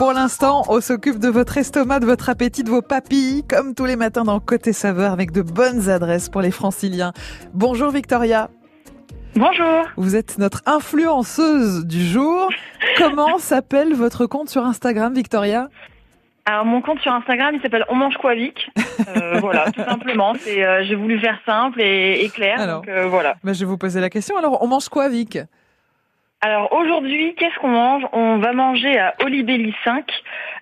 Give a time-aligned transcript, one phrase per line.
[0.00, 3.84] Pour l'instant, on s'occupe de votre estomac, de votre appétit, de vos papilles, comme tous
[3.84, 7.12] les matins dans Côté Saveur, avec de bonnes adresses pour les franciliens.
[7.52, 8.48] Bonjour Victoria.
[9.34, 9.84] Bonjour.
[9.98, 12.48] Vous êtes notre influenceuse du jour.
[12.96, 15.68] Comment s'appelle votre compte sur Instagram, Victoria?
[16.46, 18.70] Alors mon compte sur Instagram, il s'appelle On mange quoi Vic?
[19.06, 20.32] Euh, voilà, tout simplement.
[20.38, 22.58] C'est, euh, j'ai voulu faire simple et, clair.
[22.58, 23.34] Alors, donc, euh, voilà.
[23.44, 24.38] Bah, je vais vous poser la question.
[24.38, 25.38] Alors, on mange quoi Vic?
[26.42, 28.02] Alors aujourd'hui, qu'est-ce qu'on mange?
[28.12, 30.10] On va manger à Olibelli 5.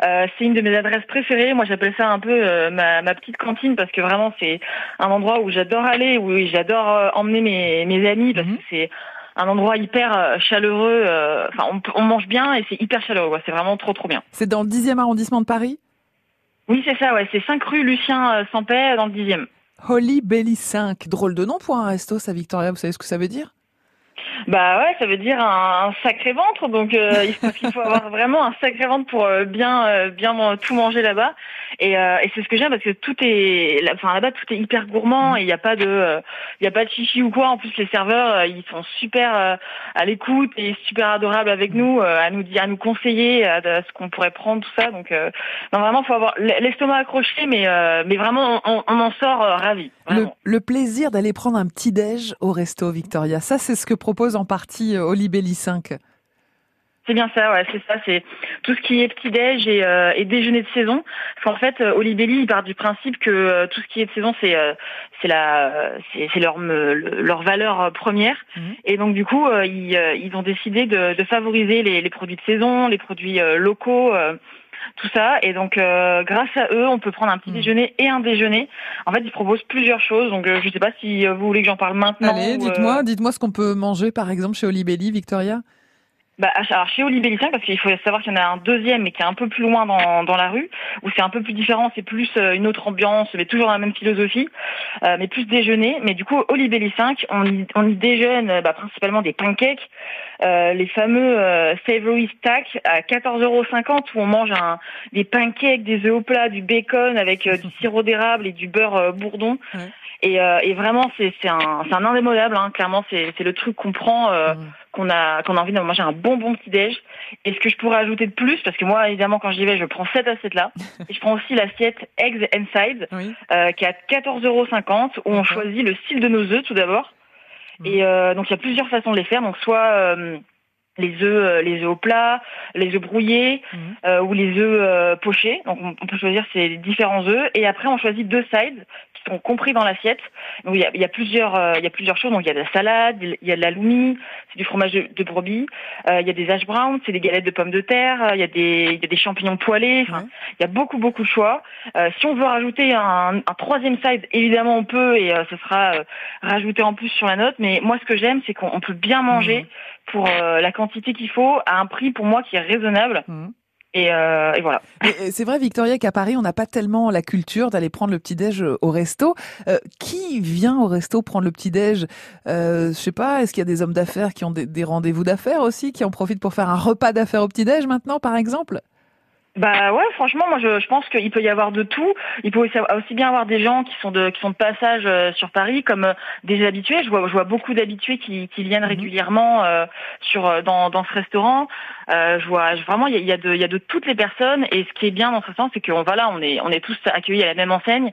[0.00, 1.54] c'est une de mes adresses préférées.
[1.54, 4.58] Moi, j'appelle ça un peu ma, petite cantine parce que vraiment, c'est
[4.98, 8.56] un endroit où j'adore aller, où j'adore emmener mes, mes amis parce mhm.
[8.56, 8.90] que c'est
[9.38, 11.04] un endroit hyper euh, chaleureux.
[11.06, 13.40] Euh, enfin, on, mange bien et c'est hyper chaleureux.
[13.46, 14.22] C'est vraiment trop trop bien.
[14.32, 15.78] C'est dans le 10e arrondissement de Paris?
[16.68, 17.14] Oui, c'est ça.
[17.14, 19.46] Ouais, c'est 5 rue Lucien euh, Sampé dans le 10e.
[19.88, 22.72] Holy Belly 5, drôle de nom pour un resto, ça Victoria.
[22.72, 23.54] Vous savez ce que ça veut dire?
[24.46, 26.68] Bah ouais, ça veut dire un, sacré ventre.
[26.68, 30.74] Donc euh, il faut, avoir vraiment un sacré ventre pour euh, bien euh, bien tout
[30.74, 31.34] manger là-bas.
[31.80, 34.86] Et, et c'est ce que j'aime parce que tout est, enfin là-bas tout est hyper
[34.86, 36.20] gourmand et il n'y a pas de
[36.60, 37.48] il y a pas de chichi ou quoi.
[37.48, 39.58] En plus les serveurs ils sont super
[39.94, 43.92] à l'écoute et super adorables avec nous, à nous dire, à nous conseiller à, ce
[43.92, 44.90] qu'on pourrait prendre tout ça.
[44.90, 45.10] Donc
[45.72, 47.66] non vraiment faut avoir l'estomac accroché, mais
[48.06, 49.90] mais vraiment on, en sort ravi.
[50.08, 53.94] Le, le plaisir d'aller prendre un petit déj au resto Victoria, ça c'est ce que
[53.94, 55.94] propose en partie euh, Olibelli 5.
[57.06, 58.22] C'est bien ça, ouais, c'est ça, c'est
[58.64, 61.02] tout ce qui est petit-déj et, euh, déjeuner de saison.
[61.36, 64.10] Parce qu'en fait, euh, Olibelli, il part du principe que tout ce qui est de
[64.12, 64.54] saison, c'est
[65.22, 68.36] c'est la c'est leur leur valeur première.
[68.56, 68.74] Mhm.
[68.84, 72.88] Et donc du coup, ils, ils ont décidé de, favoriser les, les, produits de saison,
[72.88, 74.12] les produits locaux
[74.96, 75.38] tout ça.
[75.42, 77.54] Et donc, euh, grâce à eux, on peut prendre un petit hmm.
[77.54, 78.68] déjeuner et un déjeuner.
[79.06, 80.30] En fait, ils proposent plusieurs choses.
[80.30, 82.34] Donc, euh, je ne sais pas si euh, vous voulez que j'en parle maintenant.
[82.34, 85.60] Allez, dites-moi, dites-moi ce qu'on peut manger, par exemple, chez Olibelli, Victoria.
[86.38, 89.10] Bah, alors chez Olibelli parce qu'il faut savoir qu'il y en a un deuxième, mais
[89.10, 90.70] qui est un peu plus loin dans, dans la rue,
[91.02, 93.78] où c'est un peu plus différent, c'est plus une autre ambiance, mais toujours dans la
[93.78, 94.48] même philosophie,
[95.02, 95.98] mais plus déjeuner.
[96.02, 99.90] Mais du coup, Olibelli 5, on y, on y déjeune bah, principalement des pancakes,
[100.44, 104.78] euh, les fameux euh, Savory Stack à 14,50€ où on mange un,
[105.12, 109.12] des pancakes, des œufs au plat, du bacon avec du sirop d'érable et du beurre
[109.12, 109.58] bourdon.
[110.22, 112.56] Et, et, vraiment, c'est un, un indémodable.
[112.56, 112.70] Hein.
[112.74, 114.30] Clairement, c'est le truc qu'on prend
[114.92, 116.96] qu'on a qu'on a envie de manger un bon bon petit déj.
[117.44, 119.78] Et ce que je pourrais ajouter de plus, parce que moi évidemment quand j'y vais,
[119.78, 120.72] je prends cette assiette là.
[121.08, 123.08] et je prends aussi l'assiette Eggs and Side,
[123.52, 127.12] euh, qui est à 14,50€ où on choisit le style de nos œufs tout d'abord.
[127.80, 127.86] Mmh.
[127.86, 129.42] Et euh, donc il y a plusieurs façons de les faire.
[129.42, 130.38] Donc soit euh,
[130.98, 132.42] les œufs les œufs au plat,
[132.74, 134.20] les œufs brouillés mmh.
[134.22, 135.60] ou les œufs pochés.
[135.66, 138.84] Donc on, peut choisir ces différents œufs et après on choisit deux sides
[139.28, 140.20] sont compris dans l'assiette.
[140.64, 142.32] Donc il y a, il y a plusieurs euh, il y a plusieurs choses.
[142.32, 144.18] Donc il y a de la salade, il y a de la loumi,
[144.50, 145.66] c'est du fromage de, de brebis.
[146.10, 148.22] Euh, il y a des hash browns, c'est des galettes de pommes de terre.
[148.22, 150.06] Euh, il y a des il y a des champignons poêlés.
[150.08, 150.26] Enfin,
[150.58, 151.62] il y a beaucoup beaucoup de choix.
[151.96, 155.92] Euh, si on veut rajouter un, un troisième side, évidemment on peut et ce sera
[156.42, 157.54] rajouté en plus sur la note.
[157.58, 159.62] Mais moi ce que j'aime c'est qu'on peut bien manger.
[159.62, 160.10] Mmh.
[160.12, 163.24] pour la quantité qu'il faut à un prix pour moi qui est raisonnable.
[163.28, 163.48] Mmh.
[163.94, 164.82] Et, euh, et, voilà.
[165.30, 168.62] C'est vrai, Victoria, qu'à Paris, on n'a pas tellement la culture d'aller prendre le petit-déj
[168.62, 169.34] euh, au resto.
[169.66, 172.06] Euh, qui vient au resto prendre le petit-déj?
[172.46, 174.84] Euh, Je sais pas, est-ce qu'il y a des hommes d'affaires qui ont des, des
[174.84, 178.36] rendez-vous d'affaires aussi, qui en profitent pour faire un repas d'affaires au petit-déj maintenant, par
[178.36, 178.82] exemple?
[179.56, 182.14] Bah ouais, franchement, moi je, je pense qu'il peut y avoir de tout.
[182.44, 185.32] Il peut aussi, bien avoir des gens qui sont de qui sont de passage euh,
[185.32, 186.14] sur Paris, comme euh,
[186.44, 187.02] des habitués.
[187.02, 188.88] Je vois je vois beaucoup d'habitués qui, qui viennent mhm.
[188.88, 189.86] régulièrement euh,
[190.20, 191.66] sur dans, dans ce restaurant.
[192.08, 194.14] je vois vraiment il y a, y a, de il y a de toutes les
[194.14, 196.60] personnes et ce qui est bien dans ce sens, c'est qu'on va là, on est
[196.60, 198.12] on est tous accueillis à la même enseigne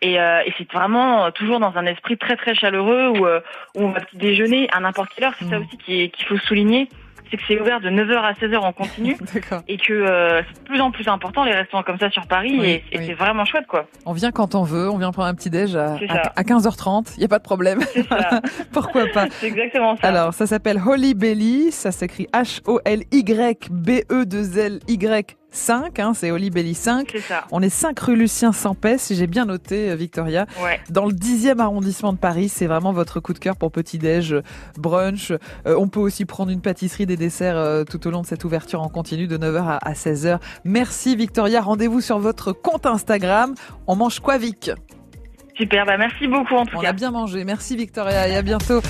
[0.00, 4.00] et, et c'est vraiment toujours dans un esprit très très chaleureux où, où on va
[4.14, 5.34] déjeuner à n'importe quelle heure.
[5.38, 5.66] C'est ça mhm.
[5.66, 6.88] aussi qu'il faut souligner
[7.30, 9.16] c'est que c'est ouvert de 9h à 16h en continu
[9.68, 12.64] et que euh, c'est de plus en plus important les restaurants comme ça sur Paris
[12.64, 13.86] et, c'est vraiment chouette quoi.
[14.04, 15.94] On vient quand on veut, on vient prendre un petit déj à,
[16.36, 17.80] à, 15h30, il y a pas de problème.
[18.72, 20.08] Pourquoi pas C'est exactement ça.
[20.08, 24.80] Alors, ça s'appelle Holy Belly, ça s'écrit H O L Y B E 2 L
[24.88, 27.16] Y 5, hein, c'est Oli Belly 5.
[27.50, 30.46] On est 5 rue Lucien Sampès, si j'ai bien noté, euh, Victoria.
[30.90, 34.42] Dans le 10e arrondissement de Paris, c'est vraiment votre coup de cœur pour petit-déj, euh,
[34.78, 35.30] brunch.
[35.30, 38.82] Euh, on peut aussi prendre une pâtisserie, des desserts tout au long de cette ouverture
[38.82, 40.38] en continu de 9h à, 16h.
[40.64, 43.54] Merci Victoria, rendez-vous sur votre compte Instagram.
[43.86, 44.70] On mange quoi Vic?
[45.56, 46.86] Super, bah merci beaucoup en tout cas.
[46.86, 47.44] On a bien mangé.
[47.44, 48.80] Merci Victoria et à bientôt.